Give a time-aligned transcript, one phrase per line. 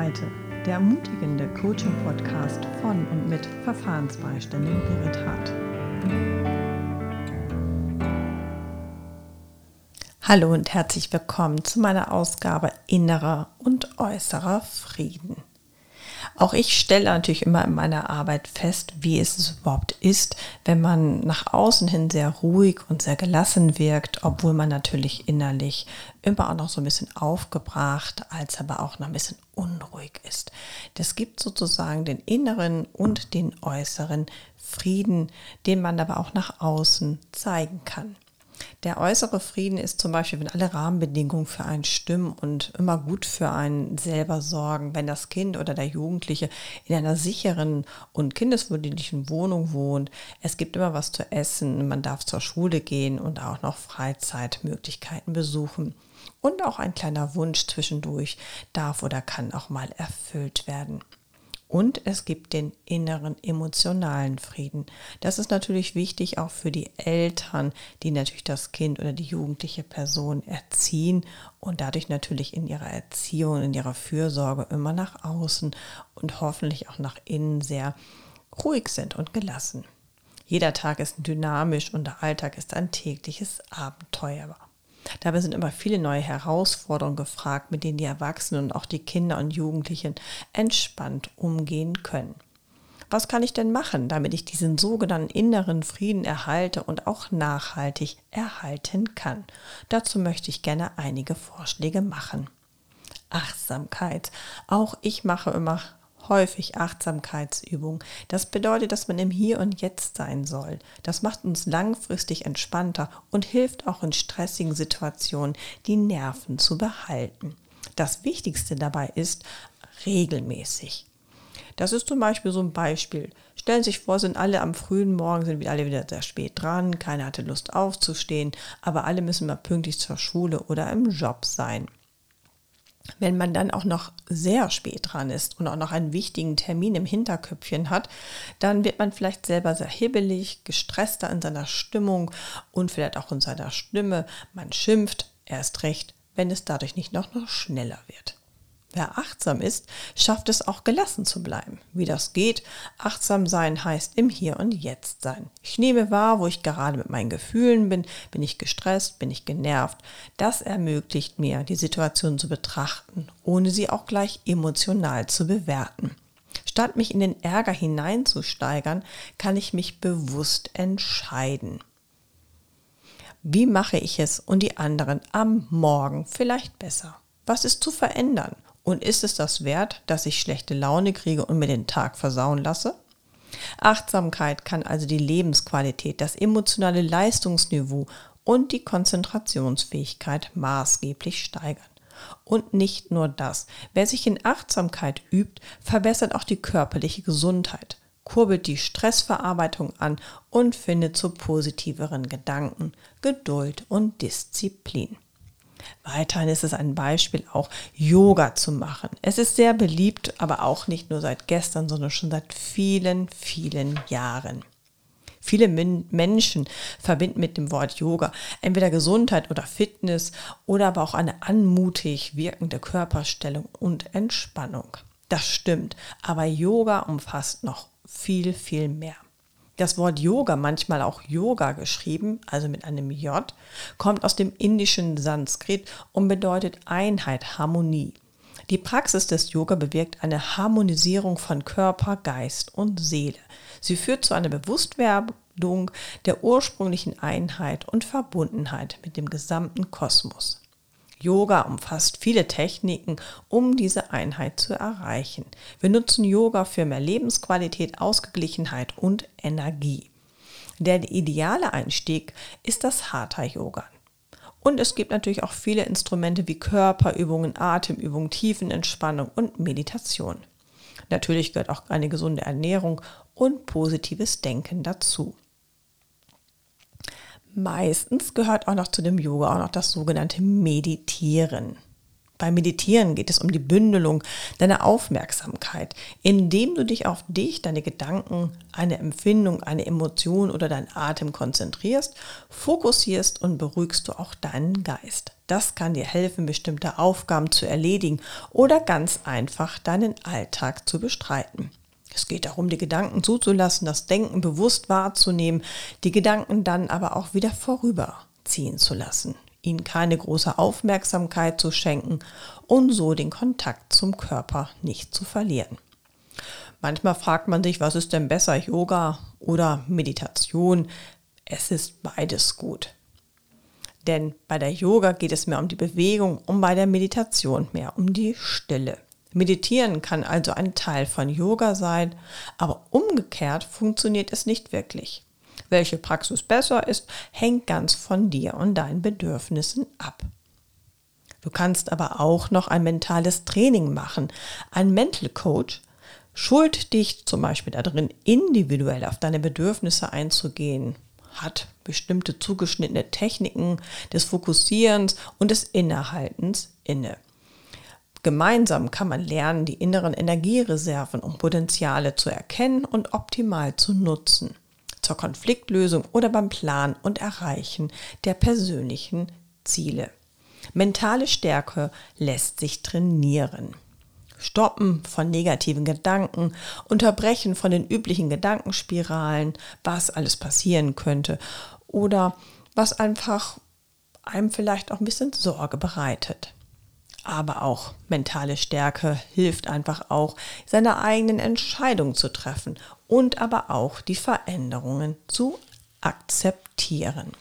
[0.00, 0.30] Seite,
[0.64, 5.52] der ermutigende Coaching-Podcast von und mit Verfahrensbeiständin Berit Hart.
[10.22, 15.36] Hallo und herzlich willkommen zu meiner Ausgabe Innerer und äußerer Frieden.
[16.40, 21.20] Auch ich stelle natürlich immer in meiner Arbeit fest, wie es überhaupt ist, wenn man
[21.20, 25.86] nach außen hin sehr ruhig und sehr gelassen wirkt, obwohl man natürlich innerlich
[26.22, 30.50] immer auch noch so ein bisschen aufgebracht, als aber auch noch ein bisschen unruhig ist.
[30.94, 34.24] Das gibt sozusagen den inneren und den äußeren
[34.56, 35.30] Frieden,
[35.66, 38.16] den man aber auch nach außen zeigen kann.
[38.82, 43.26] Der äußere Frieden ist zum Beispiel, wenn alle Rahmenbedingungen für einen stimmen und immer gut
[43.26, 46.48] für einen selber sorgen, wenn das Kind oder der Jugendliche
[46.84, 50.10] in einer sicheren und kindeswürdigen Wohnung wohnt,
[50.40, 55.32] es gibt immer was zu essen, man darf zur Schule gehen und auch noch Freizeitmöglichkeiten
[55.32, 55.94] besuchen.
[56.40, 58.38] Und auch ein kleiner Wunsch zwischendurch
[58.72, 61.00] darf oder kann auch mal erfüllt werden.
[61.70, 64.86] Und es gibt den inneren emotionalen Frieden.
[65.20, 69.84] Das ist natürlich wichtig auch für die Eltern, die natürlich das Kind oder die jugendliche
[69.84, 71.24] Person erziehen
[71.60, 75.70] und dadurch natürlich in ihrer Erziehung, in ihrer Fürsorge immer nach außen
[76.16, 77.94] und hoffentlich auch nach innen sehr
[78.64, 79.84] ruhig sind und gelassen.
[80.48, 84.56] Jeder Tag ist dynamisch und der Alltag ist ein tägliches Abenteuer.
[85.20, 89.38] Dabei sind immer viele neue Herausforderungen gefragt, mit denen die Erwachsenen und auch die Kinder
[89.38, 90.14] und Jugendlichen
[90.52, 92.36] entspannt umgehen können.
[93.10, 98.18] Was kann ich denn machen, damit ich diesen sogenannten inneren Frieden erhalte und auch nachhaltig
[98.30, 99.44] erhalten kann?
[99.88, 102.48] Dazu möchte ich gerne einige Vorschläge machen.
[103.28, 104.30] Achtsamkeit.
[104.68, 105.80] Auch ich mache immer
[106.28, 108.02] häufig Achtsamkeitsübungen.
[108.28, 110.78] Das bedeutet, dass man im Hier und Jetzt sein soll.
[111.02, 117.56] Das macht uns langfristig entspannter und hilft auch in stressigen Situationen, die Nerven zu behalten.
[117.96, 119.44] Das Wichtigste dabei ist
[120.06, 121.06] regelmäßig.
[121.76, 123.30] Das ist zum Beispiel so ein Beispiel.
[123.54, 126.98] Stellen Sie sich vor, sind alle am frühen Morgen, sind alle wieder sehr spät dran,
[126.98, 131.86] keiner hatte Lust aufzustehen, aber alle müssen mal pünktlich zur Schule oder im Job sein.
[133.18, 136.94] Wenn man dann auch noch sehr spät dran ist und auch noch einen wichtigen Termin
[136.94, 138.08] im Hinterköpfchen hat,
[138.58, 142.30] dann wird man vielleicht selber sehr hibbelig, gestresster in seiner Stimmung
[142.72, 144.26] und vielleicht auch in seiner Stimme.
[144.52, 148.39] Man schimpft erst recht, wenn es dadurch nicht noch, noch schneller wird.
[148.92, 149.86] Wer achtsam ist,
[150.16, 151.78] schafft es auch gelassen zu bleiben.
[151.92, 152.64] Wie das geht,
[152.98, 155.48] achtsam sein heißt im Hier und Jetzt sein.
[155.62, 159.44] Ich nehme wahr, wo ich gerade mit meinen Gefühlen bin, bin ich gestresst, bin ich
[159.44, 159.98] genervt.
[160.36, 166.16] Das ermöglicht mir, die Situation zu betrachten, ohne sie auch gleich emotional zu bewerten.
[166.64, 169.04] Statt mich in den Ärger hineinzusteigern,
[169.38, 171.78] kann ich mich bewusst entscheiden.
[173.42, 177.20] Wie mache ich es und die anderen am Morgen vielleicht besser?
[177.46, 178.56] Was ist zu verändern?
[178.90, 182.58] Und ist es das wert, dass ich schlechte Laune kriege und mir den Tag versauen
[182.58, 182.96] lasse?
[183.78, 188.08] Achtsamkeit kann also die Lebensqualität, das emotionale Leistungsniveau
[188.42, 191.84] und die Konzentrationsfähigkeit maßgeblich steigern.
[192.42, 193.68] Und nicht nur das.
[193.94, 200.16] Wer sich in Achtsamkeit übt, verbessert auch die körperliche Gesundheit, kurbelt die Stressverarbeitung an
[200.50, 202.90] und findet zu positiveren Gedanken,
[203.22, 205.16] Geduld und Disziplin.
[206.04, 209.10] Weiterhin ist es ein Beispiel auch, Yoga zu machen.
[209.22, 214.00] Es ist sehr beliebt, aber auch nicht nur seit gestern, sondern schon seit vielen, vielen
[214.08, 214.64] Jahren.
[215.42, 216.68] Viele Menschen
[216.98, 218.30] verbinden mit dem Wort Yoga
[218.60, 220.32] entweder Gesundheit oder Fitness
[220.66, 224.98] oder aber auch eine anmutig wirkende Körperstellung und Entspannung.
[225.30, 229.16] Das stimmt, aber Yoga umfasst noch viel, viel mehr.
[229.80, 233.54] Das Wort Yoga, manchmal auch Yoga geschrieben, also mit einem J,
[233.96, 238.12] kommt aus dem indischen Sanskrit und bedeutet Einheit, Harmonie.
[238.68, 243.38] Die Praxis des Yoga bewirkt eine Harmonisierung von Körper, Geist und Seele.
[243.80, 245.90] Sie führt zu einer Bewusstwerdung
[246.26, 250.60] der ursprünglichen Einheit und Verbundenheit mit dem gesamten Kosmos.
[251.22, 253.16] Yoga umfasst viele Techniken,
[253.48, 255.44] um diese Einheit zu erreichen.
[255.78, 260.10] Wir nutzen Yoga für mehr Lebensqualität, Ausgeglichenheit und Energie.
[260.78, 263.84] Der ideale Einstieg ist das Hatha Yoga.
[264.60, 270.38] Und es gibt natürlich auch viele Instrumente wie Körperübungen, Atemübungen, Tiefenentspannung und Meditation.
[271.08, 273.00] Natürlich gehört auch eine gesunde Ernährung
[273.34, 275.34] und positives Denken dazu.
[277.54, 281.76] Meistens gehört auch noch zu dem Yoga auch noch das sogenannte Meditieren.
[282.40, 284.24] Beim Meditieren geht es um die Bündelung
[284.56, 290.88] deiner Aufmerksamkeit, indem du dich auf dich, deine Gedanken, eine Empfindung, eine Emotion oder deinen
[290.94, 292.14] Atem konzentrierst,
[292.48, 295.32] fokussierst und beruhigst du auch deinen Geist.
[295.48, 298.20] Das kann dir helfen, bestimmte Aufgaben zu erledigen
[298.52, 301.70] oder ganz einfach deinen Alltag zu bestreiten.
[302.14, 305.62] Es geht darum, die Gedanken zuzulassen, das Denken bewusst wahrzunehmen,
[306.04, 312.20] die Gedanken dann aber auch wieder vorüberziehen zu lassen ihnen keine große Aufmerksamkeit zu schenken
[312.66, 315.78] und so den Kontakt zum Körper nicht zu verlieren.
[316.80, 320.88] Manchmal fragt man sich, was ist denn besser, Yoga oder Meditation?
[321.44, 322.94] Es ist beides gut.
[324.06, 327.98] Denn bei der Yoga geht es mehr um die Bewegung und bei der Meditation mehr
[327.98, 328.96] um die Stille.
[329.32, 332.14] Meditieren kann also ein Teil von Yoga sein,
[332.58, 335.24] aber umgekehrt funktioniert es nicht wirklich.
[335.68, 340.22] Welche Praxis besser ist, hängt ganz von dir und deinen Bedürfnissen ab.
[341.42, 344.28] Du kannst aber auch noch ein mentales Training machen.
[344.70, 345.80] Ein Mental Coach
[346.34, 350.96] schult dich zum Beispiel darin, individuell auf deine Bedürfnisse einzugehen,
[351.34, 353.80] hat bestimmte zugeschnittene Techniken
[354.12, 357.16] des Fokussierens und des Innehaltens inne.
[358.22, 364.54] Gemeinsam kann man lernen, die inneren Energiereserven und Potenziale zu erkennen und optimal zu nutzen
[365.00, 367.90] zur Konfliktlösung oder beim Plan und Erreichen
[368.24, 369.32] der persönlichen
[369.64, 370.10] Ziele.
[370.74, 373.74] Mentale Stärke lässt sich trainieren.
[374.38, 376.54] Stoppen von negativen Gedanken,
[376.88, 381.38] Unterbrechen von den üblichen Gedankenspiralen, was alles passieren könnte
[381.86, 382.36] oder
[382.74, 383.58] was einfach
[384.22, 386.54] einem vielleicht auch ein bisschen Sorge bereitet
[387.24, 390.36] aber auch mentale Stärke hilft einfach auch,
[390.66, 392.78] seine eigenen Entscheidungen zu treffen
[393.08, 395.58] und aber auch die Veränderungen zu
[396.00, 397.32] akzeptieren.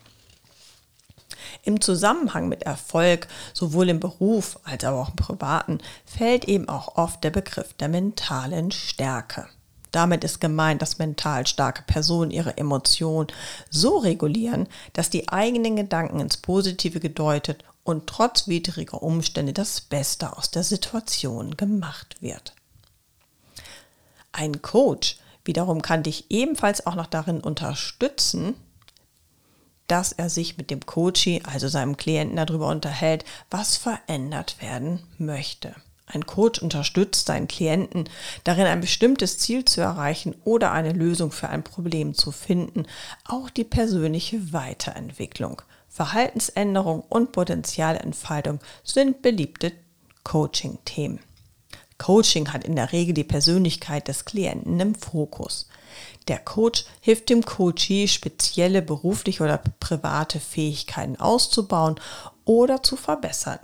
[1.63, 7.23] Im Zusammenhang mit Erfolg, sowohl im Beruf als auch im privaten, fällt eben auch oft
[7.23, 9.47] der Begriff der mentalen Stärke.
[9.91, 13.27] Damit ist gemeint, dass mental starke Personen ihre Emotionen
[13.71, 20.37] so regulieren, dass die eigenen Gedanken ins Positive gedeutet und trotz widriger Umstände das Beste
[20.37, 22.53] aus der Situation gemacht wird.
[24.31, 28.53] Ein Coach wiederum kann dich ebenfalls auch noch darin unterstützen,
[29.87, 35.73] dass er sich mit dem Coachie, also seinem Klienten, darüber unterhält, was verändert werden möchte.
[36.11, 38.09] Ein Coach unterstützt seinen Klienten
[38.43, 42.87] darin, ein bestimmtes Ziel zu erreichen oder eine Lösung für ein Problem zu finden,
[43.25, 45.61] auch die persönliche Weiterentwicklung.
[45.87, 49.71] Verhaltensänderung und Potenzialentfaltung sind beliebte
[50.23, 51.19] Coaching-Themen.
[51.99, 55.67] Coaching hat in der Regel die Persönlichkeit des Klienten im Fokus.
[56.27, 61.99] Der Coach hilft dem Coachee, spezielle berufliche oder private Fähigkeiten auszubauen
[62.45, 63.59] oder zu verbessern,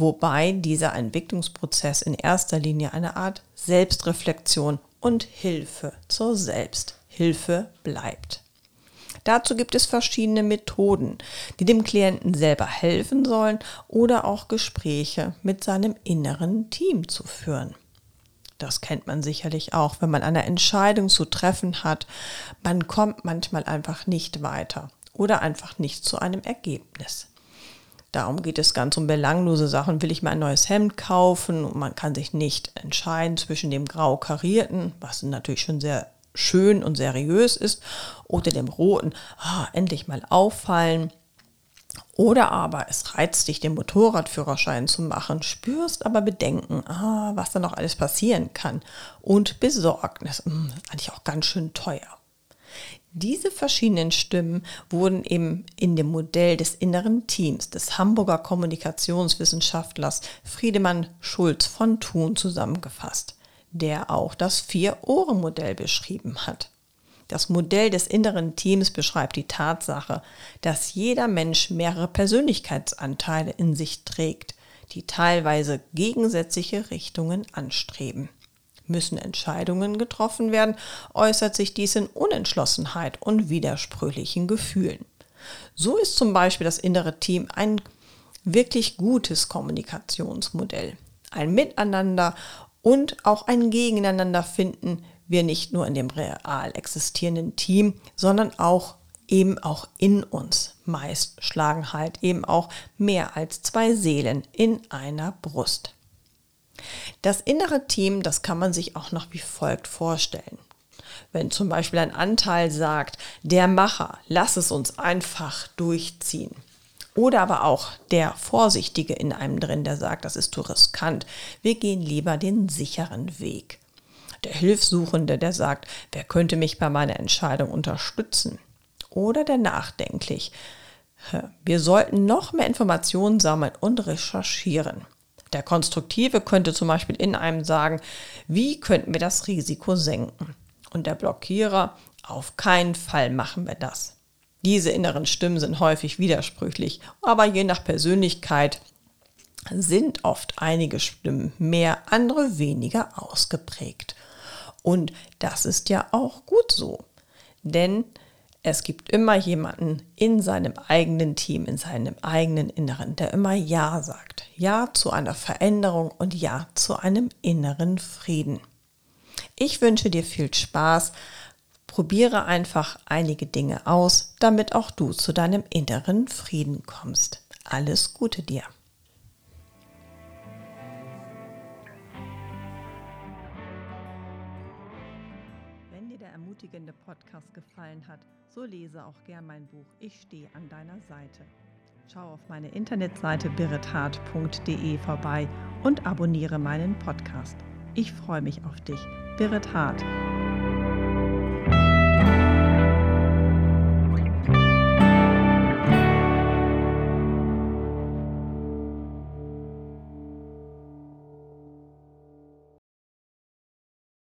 [0.00, 8.42] wobei dieser Entwicklungsprozess in erster Linie eine Art Selbstreflexion und Hilfe zur Selbsthilfe bleibt.
[9.24, 11.18] Dazu gibt es verschiedene Methoden,
[11.58, 13.58] die dem Klienten selber helfen sollen
[13.88, 17.74] oder auch Gespräche mit seinem inneren Team zu führen.
[18.58, 22.06] Das kennt man sicherlich auch, wenn man eine Entscheidung zu treffen hat.
[22.62, 27.28] Man kommt manchmal einfach nicht weiter oder einfach nicht zu einem Ergebnis.
[28.12, 30.02] Darum geht es ganz um belanglose Sachen.
[30.02, 33.84] Will ich mir ein neues Hemd kaufen und man kann sich nicht entscheiden zwischen dem
[33.84, 37.82] grau karierten, was natürlich schon sehr schön und seriös ist,
[38.26, 41.12] oder dem roten, ah, endlich mal auffallen.
[42.16, 47.58] Oder aber es reizt dich, den Motorradführerschein zu machen, spürst aber Bedenken, ah, was da
[47.58, 48.82] noch alles passieren kann.
[49.22, 52.19] Und Besorgnis, mh, hm, eigentlich auch ganz schön teuer.
[53.12, 61.08] Diese verschiedenen Stimmen wurden eben in dem Modell des inneren Teams des Hamburger Kommunikationswissenschaftlers Friedemann
[61.20, 63.34] Schulz von Thun zusammengefasst
[63.70, 66.70] der auch das Vier-Ohren-Modell beschrieben hat.
[67.28, 70.22] Das Modell des inneren Teams beschreibt die Tatsache,
[70.62, 74.54] dass jeder Mensch mehrere Persönlichkeitsanteile in sich trägt,
[74.92, 78.28] die teilweise gegensätzliche Richtungen anstreben.
[78.90, 80.76] Müssen Entscheidungen getroffen werden,
[81.14, 85.04] äußert sich dies in Unentschlossenheit und widersprüchlichen Gefühlen.
[85.74, 87.80] So ist zum Beispiel das innere Team ein
[88.44, 90.96] wirklich gutes Kommunikationsmodell.
[91.30, 92.34] Ein Miteinander
[92.82, 98.96] und auch ein Gegeneinander finden wir nicht nur in dem real existierenden Team, sondern auch
[99.28, 100.74] eben auch in uns.
[100.84, 102.68] Meist schlagen halt eben auch
[102.98, 105.94] mehr als zwei Seelen in einer Brust.
[107.22, 110.58] Das innere Team, das kann man sich auch noch wie folgt vorstellen.
[111.32, 116.54] Wenn zum Beispiel ein Anteil sagt, der Macher, lass es uns einfach durchziehen.
[117.14, 121.26] Oder aber auch der Vorsichtige in einem drin, der sagt, das ist zu riskant.
[121.62, 123.78] Wir gehen lieber den sicheren Weg.
[124.44, 128.58] Der Hilfsuchende, der sagt, wer könnte mich bei meiner Entscheidung unterstützen?
[129.10, 130.52] Oder der Nachdenklich.
[131.64, 135.04] Wir sollten noch mehr Informationen sammeln und recherchieren.
[135.52, 138.00] Der Konstruktive könnte zum Beispiel in einem sagen,
[138.46, 140.54] wie könnten wir das Risiko senken?
[140.92, 144.16] Und der Blockierer, auf keinen Fall machen wir das.
[144.62, 148.80] Diese inneren Stimmen sind häufig widersprüchlich, aber je nach Persönlichkeit
[149.70, 154.14] sind oft einige Stimmen mehr, andere weniger ausgeprägt.
[154.82, 157.04] Und das ist ja auch gut so,
[157.62, 158.04] denn
[158.62, 164.02] es gibt immer jemanden in seinem eigenen Team, in seinem eigenen Inneren, der immer Ja
[164.02, 164.44] sagt.
[164.56, 168.60] Ja zu einer Veränderung und Ja zu einem inneren Frieden.
[169.56, 171.12] Ich wünsche dir viel Spaß.
[171.86, 177.42] Probiere einfach einige Dinge aus, damit auch du zu deinem inneren Frieden kommst.
[177.64, 178.62] Alles Gute dir.
[187.20, 191.44] Podcast gefallen hat, so lese auch gern mein Buch Ich stehe an deiner Seite.
[192.12, 195.48] Schau auf meine Internetseite birrethart.de vorbei
[195.84, 197.56] und abonniere meinen Podcast.
[197.94, 199.00] Ich freue mich auf dich.
[199.38, 200.04] Birret Hart